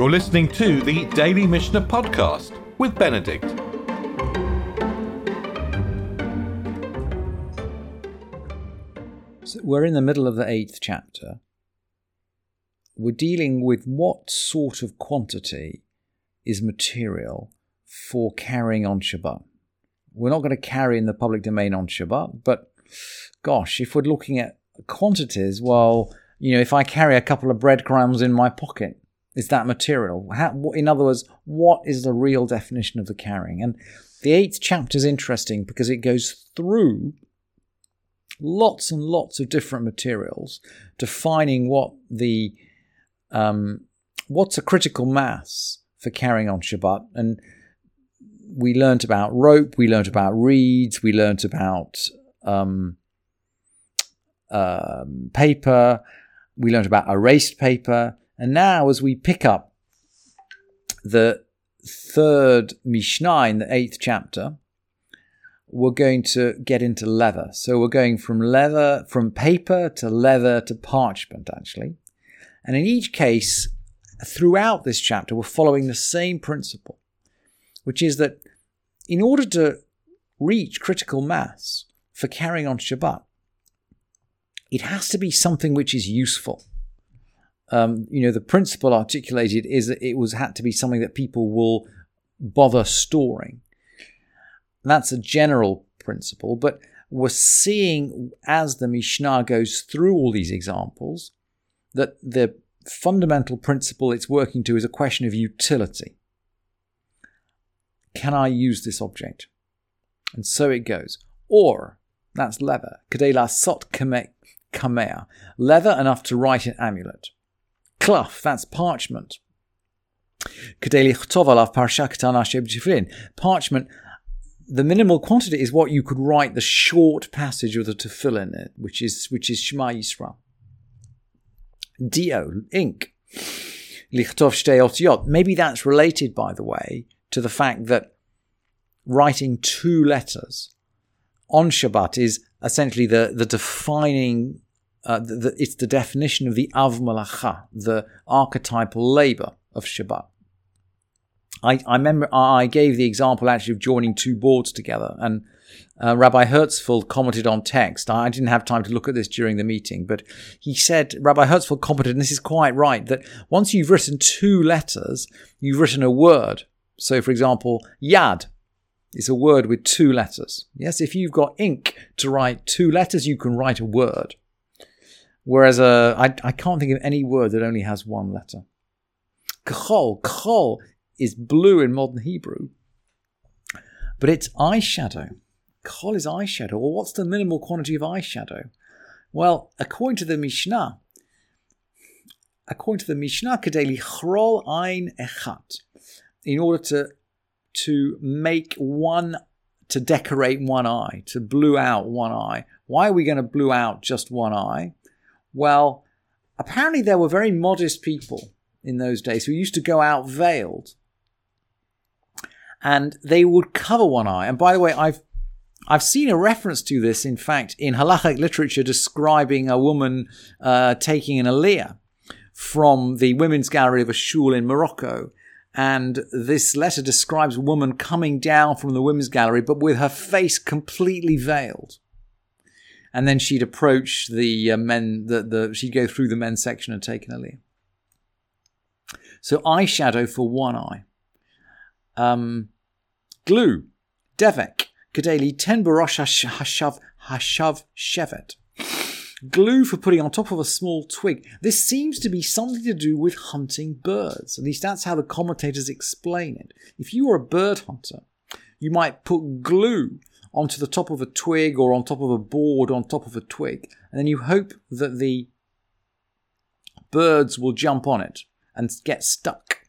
You're 0.00 0.10
listening 0.10 0.48
to 0.52 0.80
the 0.80 1.04
Daily 1.10 1.46
Mishnah 1.46 1.82
Podcast 1.82 2.58
with 2.78 2.94
Benedict. 2.94 3.44
So 9.44 9.60
we're 9.62 9.84
in 9.84 9.92
the 9.92 10.00
middle 10.00 10.26
of 10.26 10.36
the 10.36 10.48
eighth 10.48 10.78
chapter. 10.80 11.40
We're 12.96 13.10
dealing 13.10 13.62
with 13.62 13.84
what 13.84 14.30
sort 14.30 14.82
of 14.82 14.96
quantity 14.96 15.82
is 16.46 16.62
material 16.62 17.52
for 17.84 18.32
carrying 18.32 18.86
on 18.86 19.00
Shabbat. 19.00 19.44
We're 20.14 20.30
not 20.30 20.38
going 20.38 20.48
to 20.48 20.56
carry 20.56 20.96
in 20.96 21.04
the 21.04 21.12
public 21.12 21.42
domain 21.42 21.74
on 21.74 21.88
Shabbat, 21.88 22.42
but 22.42 22.72
gosh, 23.42 23.82
if 23.82 23.94
we're 23.94 24.00
looking 24.00 24.38
at 24.38 24.60
quantities, 24.86 25.60
well, 25.60 26.10
you 26.38 26.54
know, 26.54 26.60
if 26.62 26.72
I 26.72 26.84
carry 26.84 27.16
a 27.16 27.20
couple 27.20 27.50
of 27.50 27.60
breadcrumbs 27.60 28.22
in 28.22 28.32
my 28.32 28.48
pocket, 28.48 28.96
is 29.34 29.48
that 29.48 29.66
material? 29.66 30.28
How, 30.34 30.52
in 30.74 30.88
other 30.88 31.04
words, 31.04 31.24
what 31.44 31.82
is 31.84 32.02
the 32.02 32.12
real 32.12 32.46
definition 32.46 33.00
of 33.00 33.06
the 33.06 33.14
carrying? 33.14 33.62
And 33.62 33.76
the 34.22 34.32
eighth 34.32 34.58
chapter 34.60 34.98
is 34.98 35.04
interesting 35.04 35.64
because 35.64 35.88
it 35.88 35.98
goes 35.98 36.44
through 36.56 37.14
lots 38.40 38.90
and 38.90 39.00
lots 39.02 39.38
of 39.38 39.48
different 39.48 39.84
materials, 39.84 40.60
defining 40.98 41.68
what 41.68 41.92
the 42.10 42.54
um, 43.30 43.82
what's 44.26 44.58
a 44.58 44.62
critical 44.62 45.06
mass 45.06 45.78
for 45.98 46.10
carrying 46.10 46.48
on 46.48 46.60
Shabbat. 46.60 47.06
And 47.14 47.40
we 48.56 48.74
learnt 48.74 49.04
about 49.04 49.34
rope, 49.34 49.74
we 49.76 49.86
learnt 49.86 50.08
about 50.08 50.32
reeds, 50.32 51.02
we 51.02 51.12
learnt 51.12 51.44
about 51.44 51.98
um, 52.44 52.96
um, 54.50 55.30
paper, 55.32 56.00
we 56.56 56.72
learnt 56.72 56.86
about 56.86 57.08
erased 57.08 57.58
paper. 57.58 58.16
And 58.40 58.54
now, 58.54 58.88
as 58.88 59.02
we 59.02 59.14
pick 59.14 59.44
up 59.44 59.74
the 61.04 61.44
third 61.86 62.72
Mishnah 62.86 63.48
in 63.48 63.58
the 63.58 63.72
eighth 63.72 63.98
chapter, 64.00 64.56
we're 65.68 65.90
going 65.90 66.22
to 66.22 66.54
get 66.64 66.80
into 66.80 67.04
leather. 67.04 67.50
So 67.52 67.78
we're 67.78 67.88
going 67.88 68.16
from 68.16 68.40
leather, 68.40 69.04
from 69.10 69.30
paper 69.30 69.90
to 69.96 70.08
leather 70.08 70.62
to 70.62 70.74
parchment, 70.74 71.50
actually. 71.54 71.96
And 72.64 72.76
in 72.78 72.86
each 72.86 73.12
case, 73.12 73.68
throughout 74.24 74.84
this 74.84 75.00
chapter, 75.00 75.34
we're 75.34 75.42
following 75.42 75.86
the 75.86 75.94
same 75.94 76.38
principle, 76.38 76.98
which 77.84 78.00
is 78.00 78.16
that 78.16 78.40
in 79.06 79.20
order 79.20 79.44
to 79.50 79.80
reach 80.38 80.80
critical 80.80 81.20
mass 81.20 81.84
for 82.14 82.26
carrying 82.26 82.66
on 82.66 82.78
Shabbat, 82.78 83.22
it 84.70 84.80
has 84.80 85.10
to 85.10 85.18
be 85.18 85.30
something 85.30 85.74
which 85.74 85.94
is 85.94 86.08
useful 86.08 86.64
um, 87.70 88.06
you 88.10 88.22
know, 88.22 88.32
the 88.32 88.40
principle 88.40 88.92
articulated 88.92 89.64
is 89.66 89.86
that 89.86 90.02
it 90.02 90.16
was 90.16 90.32
had 90.32 90.56
to 90.56 90.62
be 90.62 90.72
something 90.72 91.00
that 91.00 91.14
people 91.14 91.50
will 91.50 91.86
bother 92.38 92.84
storing. 92.84 93.60
That's 94.82 95.12
a 95.12 95.18
general 95.18 95.86
principle, 95.98 96.56
but 96.56 96.80
we're 97.10 97.28
seeing 97.28 98.30
as 98.46 98.76
the 98.76 98.88
Mishnah 98.88 99.44
goes 99.44 99.82
through 99.82 100.14
all 100.14 100.32
these 100.32 100.50
examples 100.50 101.32
that 101.94 102.16
the 102.22 102.54
fundamental 102.88 103.56
principle 103.56 104.12
it's 104.12 104.28
working 104.28 104.64
to 104.64 104.76
is 104.76 104.84
a 104.84 104.88
question 104.88 105.26
of 105.26 105.34
utility. 105.34 106.16
Can 108.14 108.34
I 108.34 108.48
use 108.48 108.84
this 108.84 109.00
object? 109.00 109.48
And 110.34 110.46
so 110.46 110.70
it 110.70 110.80
goes. 110.80 111.18
Or, 111.48 111.98
that's 112.34 112.60
leather. 112.60 112.98
Kadela 113.10 113.50
sot 113.50 113.90
kamea. 113.92 115.26
Leather 115.58 115.96
enough 115.98 116.22
to 116.24 116.36
write 116.36 116.66
an 116.66 116.74
amulet. 116.78 117.28
Cloth, 118.00 118.40
that's 118.42 118.64
parchment. 118.64 119.38
Parchment, 123.36 123.88
the 124.66 124.84
minimal 124.84 125.20
quantity 125.20 125.60
is 125.60 125.72
what 125.72 125.90
you 125.90 126.02
could 126.02 126.18
write 126.18 126.54
the 126.54 126.60
short 126.60 127.30
passage 127.32 127.76
of 127.76 127.86
the 127.86 127.94
tefillin 127.94 128.54
in, 128.54 128.70
which 128.76 129.02
is 129.02 129.26
which 129.30 129.50
is 129.50 129.60
Shema 129.60 129.88
Yisrael. 129.88 130.36
Dio, 132.08 132.62
ink. 132.72 133.12
Maybe 135.26 135.54
that's 135.54 135.84
related, 135.84 136.34
by 136.34 136.52
the 136.54 136.64
way, 136.64 137.06
to 137.30 137.40
the 137.40 137.48
fact 137.48 137.86
that 137.86 138.14
writing 139.06 139.58
two 139.58 140.04
letters 140.04 140.74
on 141.48 141.70
Shabbat 141.70 142.16
is 142.16 142.44
essentially 142.62 143.06
the, 143.06 143.32
the 143.34 143.46
defining 143.46 144.60
uh, 145.04 145.18
the, 145.18 145.54
it's 145.56 145.76
the 145.76 145.86
definition 145.86 146.46
of 146.46 146.54
the 146.54 146.70
Av 146.74 147.00
Malacha, 147.00 147.64
the 147.72 148.06
archetypal 148.26 149.12
labor 149.12 149.52
of 149.74 149.84
Shabbat. 149.84 150.26
I, 151.62 151.80
I, 151.86 151.96
remember 151.96 152.28
I 152.32 152.66
gave 152.66 152.96
the 152.96 153.04
example 153.04 153.48
actually 153.48 153.72
of 153.72 153.78
joining 153.78 154.14
two 154.14 154.34
boards 154.34 154.72
together, 154.72 155.16
and 155.18 155.44
uh, 156.02 156.16
Rabbi 156.16 156.44
Herzfeld 156.44 157.08
commented 157.08 157.46
on 157.46 157.62
text. 157.62 158.10
I 158.10 158.28
didn't 158.28 158.48
have 158.48 158.64
time 158.64 158.82
to 158.84 158.92
look 158.92 159.08
at 159.08 159.14
this 159.14 159.28
during 159.28 159.56
the 159.56 159.64
meeting, 159.64 160.06
but 160.06 160.22
he 160.58 160.74
said, 160.74 161.14
Rabbi 161.20 161.46
Herzfeld 161.46 161.80
commented, 161.80 162.12
and 162.12 162.20
this 162.20 162.32
is 162.32 162.40
quite 162.40 162.74
right, 162.74 163.04
that 163.06 163.22
once 163.50 163.74
you've 163.74 163.90
written 163.90 164.18
two 164.18 164.62
letters, 164.62 165.26
you've 165.60 165.80
written 165.80 166.02
a 166.02 166.10
word. 166.10 166.64
So, 166.98 167.20
for 167.20 167.30
example, 167.30 167.86
yad 168.02 168.46
is 169.12 169.28
a 169.28 169.34
word 169.34 169.66
with 169.66 169.84
two 169.84 170.12
letters. 170.12 170.66
Yes, 170.74 171.00
if 171.00 171.14
you've 171.14 171.32
got 171.32 171.54
ink 171.58 171.96
to 172.16 172.30
write 172.30 172.66
two 172.66 172.90
letters, 172.90 173.26
you 173.26 173.36
can 173.36 173.56
write 173.56 173.80
a 173.80 173.84
word. 173.84 174.36
Whereas 175.50 175.80
uh, 175.80 176.14
I, 176.16 176.52
can't 176.52 176.78
think 176.78 176.92
of 176.92 177.00
any 177.02 177.24
word 177.24 177.50
that 177.50 177.64
only 177.64 177.80
has 177.80 178.06
one 178.06 178.32
letter. 178.32 178.60
Kachol, 179.66 180.20
kachol 180.20 180.78
is 181.18 181.34
blue 181.34 181.80
in 181.80 181.92
modern 181.92 182.22
Hebrew, 182.22 182.68
but 184.20 184.30
it's 184.30 184.48
eyeshadow. 184.50 185.30
Kachol 185.84 186.14
is 186.14 186.24
eyeshadow. 186.24 186.74
Well, 186.74 186.92
what's 186.92 187.14
the 187.14 187.24
minimal 187.24 187.58
quantity 187.58 187.96
of 187.96 188.02
eyeshadow? 188.02 188.70
Well, 189.32 189.72
according 189.80 190.18
to 190.18 190.24
the 190.24 190.36
Mishnah, 190.36 191.00
according 192.68 193.00
to 193.00 193.12
the 193.12 193.16
Mishnah, 193.16 193.58
kadeli 193.58 194.00
chrol 194.00 194.62
ein 194.68 195.10
echat, 195.18 195.80
in 196.44 196.60
order 196.60 196.80
to 196.84 197.08
to 197.86 198.18
make 198.22 198.74
one 198.78 199.34
to 199.88 199.98
decorate 199.98 200.60
one 200.60 200.86
eye, 200.86 201.24
to 201.26 201.40
blue 201.40 201.76
out 201.76 202.06
one 202.06 202.30
eye. 202.30 202.66
Why 202.86 203.08
are 203.08 203.12
we 203.12 203.24
going 203.24 203.36
to 203.36 203.42
blue 203.42 203.72
out 203.72 204.00
just 204.00 204.30
one 204.30 204.52
eye? 204.52 204.94
Well, 205.52 206.04
apparently 206.58 207.02
there 207.02 207.18
were 207.18 207.28
very 207.28 207.50
modest 207.50 208.02
people 208.02 208.52
in 208.82 208.98
those 208.98 209.20
days 209.20 209.44
who 209.44 209.52
used 209.52 209.74
to 209.74 209.80
go 209.80 210.00
out 210.00 210.28
veiled. 210.28 210.94
And 212.82 213.18
they 213.22 213.44
would 213.44 213.74
cover 213.74 214.06
one 214.06 214.26
eye. 214.26 214.46
And 214.46 214.56
by 214.56 214.72
the 214.72 214.80
way, 214.80 214.92
I've 214.92 215.20
I've 215.88 216.02
seen 216.02 216.28
a 216.28 216.36
reference 216.36 216.82
to 216.82 217.00
this, 217.00 217.24
in 217.24 217.36
fact, 217.36 217.74
in 217.78 217.94
halachic 217.94 218.38
literature 218.38 218.82
describing 218.82 219.68
a 219.68 219.78
woman 219.78 220.28
uh, 220.60 220.94
taking 220.94 221.38
an 221.38 221.46
aliyah 221.46 221.96
from 222.52 223.16
the 223.16 223.34
women's 223.34 223.68
gallery 223.68 224.02
of 224.02 224.08
a 224.08 224.14
shul 224.14 224.54
in 224.54 224.66
Morocco. 224.66 225.32
And 225.74 226.20
this 226.32 226.76
letter 226.76 227.02
describes 227.02 227.56
a 227.56 227.60
woman 227.60 227.94
coming 227.94 228.40
down 228.40 228.76
from 228.76 228.90
the 228.90 229.02
women's 229.02 229.28
gallery, 229.28 229.62
but 229.62 229.80
with 229.80 229.96
her 229.96 230.08
face 230.08 230.58
completely 230.58 231.36
veiled 231.36 231.98
and 233.12 233.26
then 233.26 233.38
she'd 233.38 233.62
approach 233.62 234.28
the 234.28 234.72
uh, 234.72 234.76
men. 234.76 235.26
The, 235.26 235.42
the 235.42 235.74
she'd 235.74 235.94
go 235.94 236.06
through 236.06 236.28
the 236.28 236.36
men's 236.36 236.62
section 236.62 236.92
and 236.92 237.02
take 237.02 237.28
an 237.28 237.34
aliyah. 237.34 237.58
So 239.40 239.58
eyeshadow 239.58 240.28
for 240.28 240.48
one 240.48 240.76
eye. 240.76 241.04
Um, 242.16 242.68
glue, 243.46 243.84
devek, 244.36 244.86
kadeli 245.14 245.54
ten 245.56 245.82
barosh 245.84 246.18
hashav 246.22 246.98
hashav 247.28 247.84
shevet. 247.96 248.56
Glue 249.48 249.86
for 249.86 249.96
putting 249.96 250.20
on 250.20 250.30
top 250.30 250.52
of 250.52 250.58
a 250.58 250.64
small 250.66 251.06
twig. 251.06 251.46
This 251.62 251.82
seems 251.82 252.18
to 252.18 252.28
be 252.28 252.42
something 252.42 252.84
to 252.84 252.92
do 252.92 253.16
with 253.16 253.34
hunting 253.36 253.94
birds. 253.94 254.58
At 254.58 254.64
least 254.66 254.82
that's 254.82 255.04
how 255.04 255.14
the 255.14 255.22
commentators 255.22 255.88
explain 255.88 256.56
it. 256.56 256.74
If 256.98 257.14
you 257.14 257.26
were 257.26 257.36
a 257.36 257.40
bird 257.40 257.78
hunter, 257.80 258.20
you 258.78 258.90
might 258.90 259.24
put 259.24 259.62
glue 259.62 260.20
onto 260.52 260.78
the 260.78 260.86
top 260.86 261.10
of 261.10 261.20
a 261.20 261.26
twig 261.26 261.78
or 261.78 261.92
on 261.92 262.04
top 262.04 262.20
of 262.20 262.30
a 262.30 262.38
board 262.38 262.90
on 262.90 263.04
top 263.04 263.26
of 263.26 263.36
a 263.36 263.40
twig. 263.40 263.88
And 264.10 264.18
then 264.18 264.26
you 264.26 264.38
hope 264.38 264.72
that 264.90 265.18
the 265.18 265.48
birds 267.10 267.58
will 267.58 267.72
jump 267.72 268.06
on 268.06 268.20
it 268.20 268.40
and 268.74 268.90
get 269.04 269.22
stuck. 269.22 269.80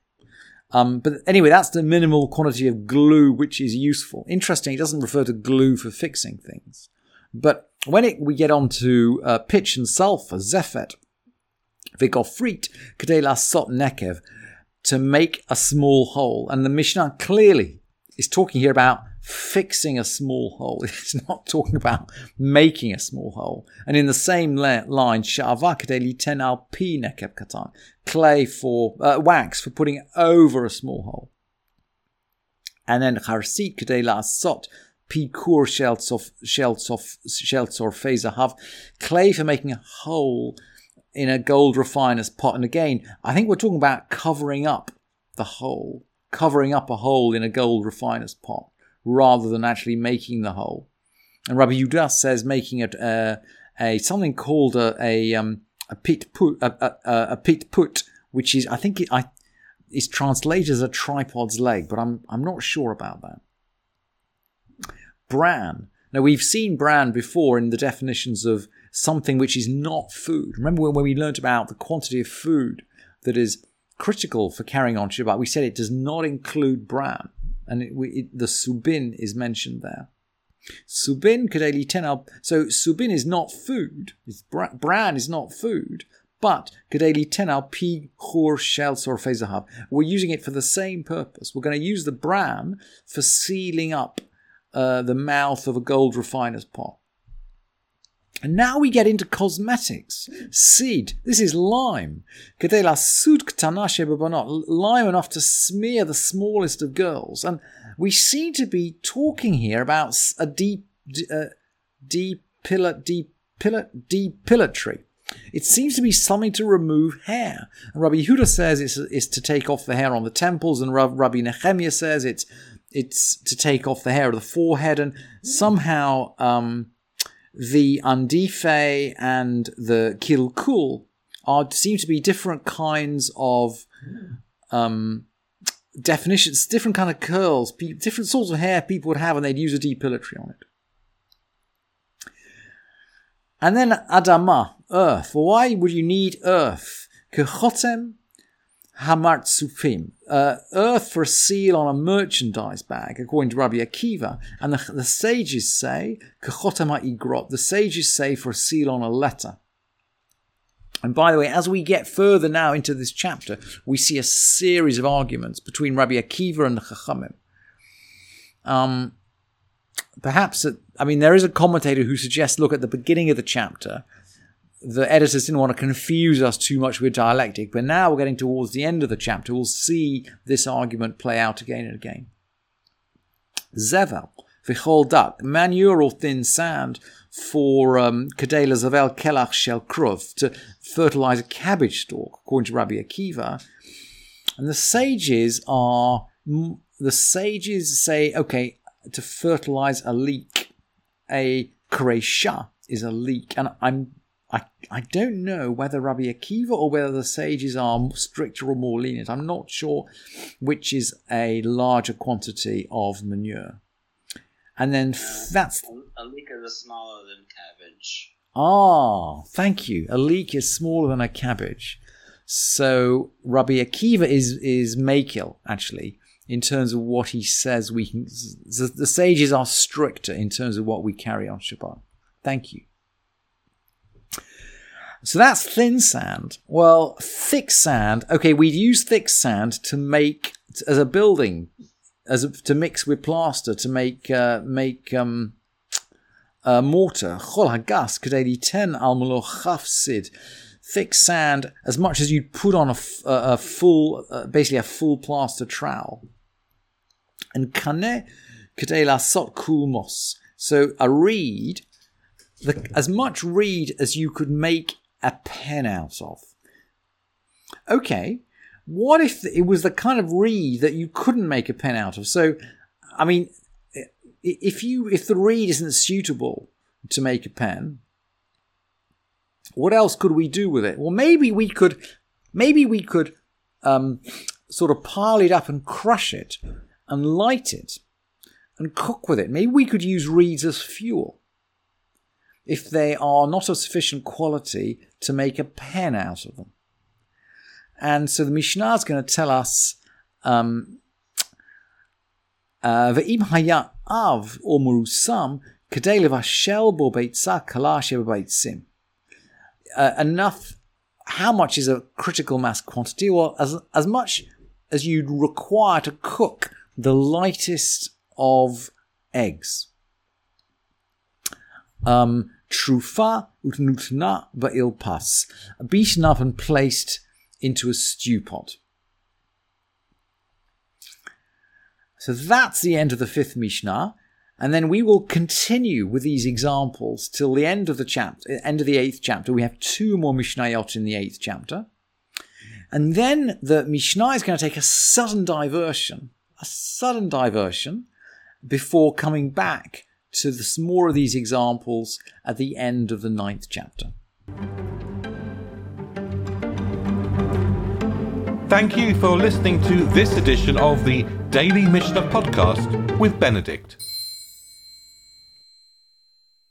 Um, 0.72 1.00
but 1.00 1.14
anyway, 1.28 1.50
that's 1.50 1.70
the 1.70 1.84
minimal 1.84 2.28
quantity 2.28 2.68
of 2.68 2.88
glue 2.88 3.32
which 3.32 3.60
is 3.60 3.76
useful. 3.76 4.26
Interesting, 4.30 4.74
it 4.74 4.78
doesn't 4.78 5.02
refer 5.02 5.24
to 5.26 5.34
glue 5.34 5.76
for 5.76 5.92
fixing 5.92 6.38
things. 6.38 6.90
But 7.34 7.72
when 7.86 8.06
it, 8.06 8.20
we 8.20 8.36
get 8.36 8.52
on 8.52 8.70
to 8.70 9.22
uh, 9.24 9.40
pitch 9.40 9.76
and 9.78 9.88
sulfur, 9.88 10.38
zephet, 10.38 10.96
vigofrit, 11.98 12.70
kadela 12.98 13.38
sot 13.38 13.70
nekev, 13.70 14.20
to 14.84 14.98
make 14.98 15.44
a 15.50 15.56
small 15.56 16.06
hole. 16.06 16.48
And 16.50 16.66
the 16.66 16.70
Mishnah 16.70 17.18
clearly 17.20 17.82
is 18.18 18.28
talking 18.28 18.62
here 18.62 18.72
about 18.72 19.02
fixing 19.32 19.98
a 19.98 20.04
small 20.04 20.58
hole. 20.58 20.84
It's 20.84 21.16
not 21.28 21.46
talking 21.46 21.76
about 21.76 22.12
making 22.38 22.94
a 22.94 23.00
small 23.00 23.32
hole. 23.32 23.68
And 23.88 23.96
in 23.98 24.06
the 24.06 24.14
same 24.14 24.56
line, 24.56 25.24
ten 25.24 26.40
katan, 26.40 27.72
clay 28.06 28.46
for 28.46 28.96
uh, 29.00 29.20
wax 29.20 29.62
for 29.62 29.70
putting 29.70 30.06
over 30.16 30.66
a 30.66 30.70
small 30.70 31.04
hole. 31.04 31.32
And 32.88 33.02
then 33.02 33.18
charsit 33.18 33.78
kedei 33.78 34.04
la'asot 34.04 34.66
pikur 35.10 35.66
sheltsof 35.68 36.32
sheltsof 36.44 37.18
sheltzor 37.28 37.92
fezahav, 37.92 38.56
clay 39.00 39.32
for 39.32 39.44
making 39.44 39.72
a 39.72 39.82
hole 40.04 40.56
in 41.14 41.30
a 41.30 41.40
gold 41.40 41.78
refiner's 41.78 42.30
pot. 42.30 42.56
And 42.56 42.64
again, 42.64 43.02
I 43.24 43.34
think 43.34 43.48
we're 43.48 43.56
talking 43.56 43.78
about 43.78 44.10
covering 44.10 44.66
up 44.66 44.92
the 45.36 45.44
hole, 45.44 46.06
covering 46.32 46.74
up 46.74 46.90
a 46.90 46.98
hole 46.98 47.34
in 47.34 47.44
a 47.44 47.50
gold 47.50 47.86
refiner's 47.86 48.34
pot, 48.34 48.70
rather 49.04 49.50
than 49.50 49.64
actually 49.64 49.96
making 49.96 50.42
the 50.42 50.54
hole. 50.54 50.90
And 51.48 51.58
Rabbi 51.58 51.74
Yudas 51.74 52.12
says 52.12 52.44
making 52.44 52.80
it 52.80 53.00
uh, 53.00 53.38
a 53.80 53.98
something 53.98 54.36
called 54.36 54.76
a 54.76 54.96
a, 55.00 55.34
um, 55.34 55.62
a 55.90 55.96
pit 55.96 56.34
put 56.34 56.58
a, 56.62 56.96
a, 57.06 57.28
a, 57.32 57.38
pit 57.38 57.72
put, 57.72 58.04
which 58.32 58.54
is 58.54 58.68
I 58.68 58.78
think 58.78 59.02
it, 59.02 59.10
I 59.12 59.26
is 59.90 60.08
translated 60.08 60.70
as 60.70 60.82
a 60.82 60.88
tripod's 60.88 61.60
leg, 61.60 61.90
but 61.90 62.00
I'm 62.00 62.24
I'm 62.30 62.44
not 62.44 62.64
sure 62.64 62.92
about 62.92 63.22
that. 63.22 63.42
Bran. 65.30 65.88
Now 66.14 66.22
we've 66.22 66.42
seen 66.42 66.78
bran 66.78 67.12
before 67.12 67.58
in 67.58 67.70
the 67.70 67.78
definitions 67.78 68.46
of 68.46 68.68
something 68.92 69.38
which 69.38 69.58
is 69.58 69.68
not 69.68 70.12
food. 70.12 70.58
Remember 70.58 70.82
when, 70.84 70.94
when 70.94 71.04
we 71.04 71.16
learnt 71.16 71.40
about 71.40 71.70
the 71.70 71.76
quantity 71.76 72.20
of 72.20 72.28
food 72.28 72.84
that 73.24 73.38
is 73.38 73.66
critical 73.98 74.52
for 74.52 74.64
carrying 74.64 74.98
on 74.98 75.10
Shabbat, 75.10 75.40
we 75.40 75.46
said 75.46 75.64
it 75.64 75.76
does 75.76 75.92
not 75.92 76.26
include 76.26 76.88
bran, 76.88 77.30
and 77.68 77.82
it, 77.82 77.94
it, 77.96 78.38
the 78.38 78.46
subin 78.46 79.16
is 79.18 79.36
mentioned 79.36 79.82
there. 79.82 80.10
Subin 80.88 81.50
kadeli 81.50 81.86
tenal. 81.86 82.28
So 82.42 82.66
subin 82.66 83.12
is 83.12 83.26
not 83.26 83.52
food. 83.52 84.14
It's 84.28 84.44
bran 84.44 85.16
is 85.16 85.28
not 85.28 85.54
food, 85.54 86.06
but 86.40 86.72
kadeli 86.92 87.28
tenal 87.28 87.72
pi 87.72 88.10
chur 88.20 88.58
shel 88.58 88.96
fezahav. 88.96 89.66
We're 89.90 90.04
using 90.04 90.30
it 90.30 90.44
for 90.44 90.52
the 90.52 90.62
same 90.62 91.04
purpose. 91.04 91.54
We're 91.54 91.62
going 91.62 91.80
to 91.80 91.86
use 91.86 92.06
the 92.06 92.12
bran 92.12 92.80
for 93.08 93.22
sealing 93.22 93.94
up 93.94 94.22
uh, 94.74 95.02
the 95.02 95.16
mouth 95.16 95.68
of 95.68 95.76
a 95.76 95.82
gold 95.82 96.16
refiner's 96.16 96.66
pot. 96.66 96.98
And 98.42 98.56
now 98.56 98.80
we 98.80 98.90
get 98.90 99.08
into 99.08 99.26
cosmetics. 99.26 100.30
Seed. 100.52 101.14
This 101.26 101.40
is 101.40 101.54
lime. 101.54 102.24
Lime 102.62 105.08
enough 105.08 105.30
to 105.30 105.42
smear 105.42 106.06
the 106.06 106.14
smallest 106.14 106.82
of 106.82 106.94
girls. 106.94 107.44
And 107.44 107.60
we 107.98 108.12
seem 108.12 108.54
to 108.54 108.66
be 108.66 108.98
talking 109.04 109.56
here 109.56 109.82
about 109.82 110.18
a 110.40 110.46
deep, 110.46 110.86
deep, 111.08 111.30
deep, 112.08 112.44
pillar, 112.68 113.00
uh, 113.00 113.84
depilatory. 114.08 115.04
It 115.54 115.66
seems 115.66 115.96
to 115.96 116.02
be 116.02 116.12
something 116.12 116.52
to 116.54 116.66
remove 116.66 117.22
hair. 117.26 117.70
And 117.94 118.02
Rabbi 118.02 118.16
Yehuda 118.16 118.48
says 118.48 118.82
it's, 118.82 118.98
it's 118.98 119.28
to 119.28 119.42
take 119.42 119.70
off 119.70 119.86
the 119.86 119.96
hair 119.96 120.16
on 120.16 120.24
the 120.24 120.30
temples, 120.30 120.82
and 120.82 120.94
Rabbi 120.94 121.42
Nehemiah 121.42 121.92
says 121.92 122.26
it's 122.26 122.46
it's 122.94 123.38
to 123.44 123.56
take 123.56 123.88
off 123.88 124.04
the 124.04 124.12
hair 124.12 124.28
of 124.28 124.36
the 124.36 124.42
forehead, 124.42 125.00
and 125.00 125.14
somehow 125.42 126.34
um, 126.38 126.92
the 127.54 128.02
Andife 128.04 129.14
and 129.20 129.66
the 129.78 130.18
Kilkul 130.20 131.06
are 131.46 131.70
seem 131.72 131.98
to 131.98 132.08
be 132.08 132.20
different 132.20 132.66
kinds 132.66 133.32
of 133.36 133.86
um, 134.72 135.26
definitions, 136.00 136.66
different 136.68 136.96
kind 136.96 137.10
of 137.10 137.20
curls, 137.20 137.74
different 138.00 138.30
sorts 138.30 138.52
of 138.52 138.60
hair 138.60 138.82
people 138.82 139.10
would 139.10 139.18
have, 139.18 139.36
and 139.36 139.46
they'd 139.46 139.58
use 139.58 139.74
a 139.74 139.80
depilatory 139.80 140.40
on 140.40 140.52
it. 140.52 140.66
And 143.60 143.78
then 143.78 143.92
Adama, 144.10 144.76
earth. 144.90 145.32
Why 145.34 145.76
would 145.76 145.92
you 145.92 146.04
need 146.04 146.38
earth? 146.44 147.08
Kechotem 147.34 148.14
Hamartsufim, 149.00 150.12
uh, 150.30 150.58
earth 150.74 151.12
for 151.12 151.24
a 151.24 151.28
seal 151.28 151.76
on 151.76 151.88
a 151.88 151.98
merchandise 151.98 152.82
bag, 152.82 153.20
according 153.20 153.50
to 153.52 153.56
Rabbi 153.56 153.78
Akiva. 153.78 154.40
And 154.60 154.74
the, 154.74 154.92
the 154.92 155.04
sages 155.04 155.74
say, 155.74 156.20
the 156.42 157.58
sages 157.58 158.14
say 158.14 158.36
for 158.36 158.50
a 158.50 158.54
seal 158.54 158.90
on 158.90 159.02
a 159.02 159.10
letter. 159.10 159.58
And 161.04 161.16
by 161.16 161.32
the 161.32 161.40
way, 161.40 161.48
as 161.48 161.68
we 161.68 161.82
get 161.82 162.08
further 162.08 162.48
now 162.48 162.74
into 162.74 162.94
this 162.94 163.12
chapter, 163.12 163.58
we 163.86 163.98
see 163.98 164.20
a 164.20 164.24
series 164.24 165.00
of 165.00 165.06
arguments 165.06 165.60
between 165.60 165.96
Rabbi 165.96 166.14
Akiva 166.14 166.66
and 166.66 166.78
the 166.78 166.82
Chachamim. 166.82 167.34
Um, 168.66 169.14
perhaps, 170.22 170.64
I 171.00 171.06
mean, 171.06 171.18
there 171.20 171.34
is 171.34 171.44
a 171.44 171.50
commentator 171.50 172.04
who 172.04 172.18
suggests, 172.18 172.60
look, 172.60 172.72
at 172.72 172.82
the 172.82 172.88
beginning 172.88 173.32
of 173.32 173.38
the 173.38 173.42
chapter, 173.42 174.04
the 174.82 175.12
editors 175.12 175.46
didn't 175.46 175.60
want 175.60 175.72
to 175.72 175.78
confuse 175.78 176.42
us 176.42 176.58
too 176.58 176.80
much 176.80 177.00
with 177.00 177.14
dialectic, 177.14 177.72
but 177.72 177.84
now 177.84 178.10
we're 178.10 178.18
getting 178.18 178.38
towards 178.38 178.72
the 178.72 178.84
end 178.84 179.04
of 179.04 179.10
the 179.10 179.18
chapter. 179.18 179.54
We'll 179.54 179.66
see 179.66 180.26
this 180.46 180.66
argument 180.66 181.20
play 181.20 181.38
out 181.38 181.62
again 181.62 181.86
and 181.86 181.96
again. 181.96 182.28
Zevel, 183.78 184.30
vichol 184.68 185.08
duck, 185.08 185.44
manure 185.44 186.02
or 186.02 186.12
thin 186.12 186.44
sand 186.44 187.00
for 187.30 188.00
um, 188.00 188.30
kadela 188.38 188.74
zavel 188.74 189.16
kelach 189.16 189.54
shel 189.54 189.82
kruv, 189.82 190.34
to 190.36 190.52
fertilize 190.82 191.40
a 191.40 191.44
cabbage 191.44 192.02
stalk, 192.02 192.40
according 192.44 192.66
to 192.66 192.74
Rabbi 192.74 192.96
Akiva. 192.96 193.64
And 194.58 194.68
the 194.68 194.74
sages 194.74 195.62
are, 195.68 196.28
the 196.46 197.12
sages 197.12 198.04
say, 198.04 198.34
okay, 198.34 198.80
to 199.12 199.22
fertilize 199.22 200.02
a 200.06 200.12
leek, 200.12 200.74
a 201.30 201.72
kresha 201.92 202.70
is 202.90 203.04
a 203.04 203.12
leek. 203.12 203.54
And 203.58 203.70
I'm 203.80 204.12
I, 204.52 204.64
I 204.90 205.02
don't 205.02 205.44
know 205.44 205.72
whether 205.72 206.02
Rabbi 206.02 206.24
Akiva 206.24 206.72
or 206.72 206.90
whether 206.90 207.12
the 207.12 207.24
sages 207.24 207.76
are 207.76 208.10
stricter 208.14 208.70
or 208.70 208.76
more 208.76 209.00
lenient. 209.00 209.30
I'm 209.30 209.46
not 209.46 209.70
sure 209.70 210.06
which 210.60 210.94
is 210.94 211.16
a 211.30 211.62
larger 211.62 212.14
quantity 212.14 212.88
of 212.92 213.24
manure. 213.24 213.80
And 214.78 214.94
then 214.94 215.16
that's. 215.52 215.84
A 216.18 216.26
leek 216.26 216.48
is 216.52 216.82
smaller 216.82 217.24
than 217.24 217.46
cabbage. 217.46 218.36
Ah, 218.56 219.44
thank 219.44 219.88
you. 219.88 220.08
A 220.10 220.18
leek 220.18 220.54
is 220.54 220.74
smaller 220.76 221.10
than 221.10 221.22
a 221.22 221.30
cabbage. 221.30 222.02
So 222.46 223.32
Rabbi 223.46 223.74
Akiva 223.74 224.28
is 224.28 224.58
is 224.62 224.98
makil 224.98 225.56
actually 225.66 226.20
in 226.50 226.60
terms 226.60 226.92
of 226.92 227.00
what 227.00 227.30
he 227.30 227.44
says 227.44 227.92
we 227.92 228.08
can. 228.08 228.26
The 228.26 229.08
sages 229.08 229.54
are 229.54 229.66
stricter 229.66 230.34
in 230.34 230.50
terms 230.50 230.76
of 230.76 230.86
what 230.86 231.04
we 231.04 231.14
carry 231.14 231.48
on 231.48 231.60
Shabbat. 231.60 232.02
Thank 232.44 232.74
you. 232.74 232.82
So 235.24 235.38
that's 235.40 235.68
thin 235.68 236.00
sand. 236.00 236.58
Well, 236.68 237.16
thick 237.22 237.70
sand. 237.70 238.26
Okay, 238.30 238.54
we'd 238.54 238.74
use 238.74 239.04
thick 239.04 239.30
sand 239.30 239.74
to 239.84 239.98
make 239.98 240.54
as 240.88 240.98
a 240.98 241.06
building, 241.06 241.70
as 242.28 242.44
a, 242.44 242.50
to 242.50 242.74
mix 242.74 243.06
with 243.06 243.22
plaster 243.22 243.76
to 243.76 243.90
make 243.90 244.32
uh, 244.32 244.62
make 244.64 245.14
um, 245.14 245.54
uh, 246.64 246.82
mortar. 246.82 247.38
Chol 247.40 247.70
hagas 247.70 248.20
kadeli 248.20 248.60
ten 248.60 248.94
chafsid. 248.94 250.30
Thick 250.84 251.14
sand, 251.14 251.72
as 251.86 251.98
much 251.98 252.20
as 252.20 252.32
you'd 252.32 252.52
put 252.52 252.74
on 252.74 252.90
a, 252.90 252.96
a, 253.26 253.54
a 253.54 253.58
full, 253.58 254.26
uh, 254.32 254.48
basically 254.48 254.80
a 254.80 254.84
full 254.84 255.18
plaster 255.18 255.66
trowel. 255.66 256.28
And 257.54 257.74
kane 257.74 258.26
kadela 258.76 259.22
sot 259.22 259.56
kulmos. 259.56 260.36
So 260.58 260.94
a 261.00 261.10
reed, 261.10 261.82
the, 262.62 262.90
as 262.96 263.08
much 263.08 263.44
reed 263.44 263.94
as 264.00 264.16
you 264.16 264.32
could 264.32 264.50
make 264.50 264.96
a 265.22 265.32
pen 265.44 265.86
out 265.86 266.22
of. 266.22 266.40
Okay, 267.90 268.42
what 268.86 269.22
if 269.22 269.46
it 269.46 269.66
was 269.66 269.84
the 269.84 269.92
kind 269.92 270.20
of 270.20 270.32
reed 270.32 270.82
that 270.82 270.94
you 270.94 271.08
couldn't 271.08 271.48
make 271.48 271.70
a 271.70 271.74
pen 271.74 271.96
out 271.96 272.18
of? 272.18 272.28
So, 272.28 272.56
I 273.18 273.26
mean, 273.26 273.50
if 274.44 274.84
you 274.84 275.08
if 275.08 275.28
the 275.28 275.36
reed 275.36 275.70
isn't 275.70 275.94
suitable 275.94 276.70
to 277.10 277.22
make 277.22 277.46
a 277.46 277.50
pen, 277.50 278.00
what 279.76 279.94
else 279.94 280.16
could 280.16 280.32
we 280.32 280.48
do 280.48 280.70
with 280.70 280.86
it? 280.86 280.98
Well, 280.98 281.12
maybe 281.12 281.52
we 281.52 281.68
could, 281.68 282.02
maybe 282.54 282.86
we 282.86 283.02
could 283.02 283.34
um, 283.84 284.20
sort 284.70 284.92
of 284.92 285.04
pile 285.04 285.40
it 285.40 285.52
up 285.52 285.70
and 285.70 285.86
crush 285.86 286.34
it 286.34 286.58
and 287.08 287.26
light 287.26 287.74
it 287.74 288.00
and 288.78 288.96
cook 288.96 289.30
with 289.30 289.40
it. 289.40 289.50
Maybe 289.50 289.72
we 289.72 289.86
could 289.86 290.04
use 290.04 290.28
reeds 290.28 290.66
as 290.66 290.82
fuel 290.82 291.41
if 292.66 292.90
they 292.90 293.16
are 293.16 293.48
not 293.48 293.70
of 293.70 293.78
sufficient 293.78 294.24
quality 294.24 295.00
to 295.20 295.34
make 295.34 295.60
a 295.60 295.64
pen 295.64 296.16
out 296.16 296.46
of 296.46 296.56
them. 296.56 296.72
And 298.00 298.30
so 298.30 298.44
the 298.44 298.52
Mishnah 298.52 298.96
is 298.96 299.04
going 299.04 299.24
to 299.24 299.36
tell 299.36 299.50
us 299.50 299.96
um, 300.44 301.00
uh, 302.82 303.14
av 304.08 304.60
or 304.64 304.80
levashel 304.80 306.98
bo 306.98 307.12
beitza 307.12 307.68
kalash 307.68 308.82
uh, 309.96 310.12
Enough, 310.18 310.74
how 311.26 311.52
much 311.52 311.78
is 311.78 311.88
a 311.88 312.02
critical 312.18 312.58
mass 312.58 312.82
quantity? 312.82 313.30
Well, 313.30 313.56
as, 313.60 313.76
as 313.94 314.08
much 314.08 314.46
as 314.92 315.06
you'd 315.06 315.30
require 315.30 316.02
to 316.02 316.18
cook 316.22 316.72
the 316.98 317.14
lightest 317.14 318.12
of 318.38 318.90
eggs. 319.34 319.91
Um, 322.06 322.50
trufa 322.70 323.48
utnutna 323.64 324.48
ba'il 324.58 324.98
pas, 324.98 325.46
beaten 325.88 326.26
up 326.26 326.40
and 326.40 326.58
placed 326.58 327.20
into 327.60 327.90
a 327.90 327.94
stew 327.94 328.42
pot. 328.42 328.78
So 332.18 332.34
that's 332.34 332.82
the 332.82 332.96
end 332.96 333.12
of 333.12 333.20
the 333.20 333.28
fifth 333.28 333.56
Mishnah. 333.56 334.16
And 334.60 334.74
then 334.76 334.90
we 334.90 335.02
will 335.02 335.22
continue 335.22 336.06
with 336.06 336.22
these 336.22 336.46
examples 336.46 337.28
till 337.28 337.56
the 337.56 337.66
end 337.66 337.90
of 337.90 337.98
the 337.98 338.06
chapter, 338.06 338.60
end 338.64 338.80
of 338.80 338.86
the 338.86 338.98
eighth 338.98 339.20
chapter. 339.24 339.52
We 339.52 339.64
have 339.64 339.80
two 339.80 340.18
more 340.18 340.34
Mishnayot 340.34 340.96
in 340.96 341.04
the 341.04 341.16
eighth 341.16 341.40
chapter. 341.42 341.88
And 342.92 343.16
then 343.16 343.58
the 343.64 343.86
Mishnah 343.86 344.30
is 344.30 344.44
going 344.44 344.60
to 344.60 344.64
take 344.64 344.78
a 344.78 344.82
sudden 344.82 345.46
diversion, 345.46 346.30
a 346.62 346.66
sudden 346.66 347.28
diversion, 347.28 348.06
before 348.68 349.16
coming 349.16 349.50
back 349.50 350.06
to 350.34 350.52
the, 350.52 350.78
more 350.80 351.10
of 351.10 351.14
these 351.14 351.36
examples 351.36 352.20
at 352.46 352.58
the 352.58 352.78
end 352.78 353.12
of 353.12 353.22
the 353.22 353.30
ninth 353.30 353.68
chapter. 353.70 354.14
Thank 358.70 358.96
you 358.96 359.14
for 359.16 359.36
listening 359.36 359.82
to 359.84 360.06
this 360.06 360.38
edition 360.38 360.78
of 360.78 361.04
the 361.04 361.24
Daily 361.50 361.86
Mishnah 361.86 362.30
Podcast 362.30 363.20
with 363.20 363.38
Benedict. 363.38 363.98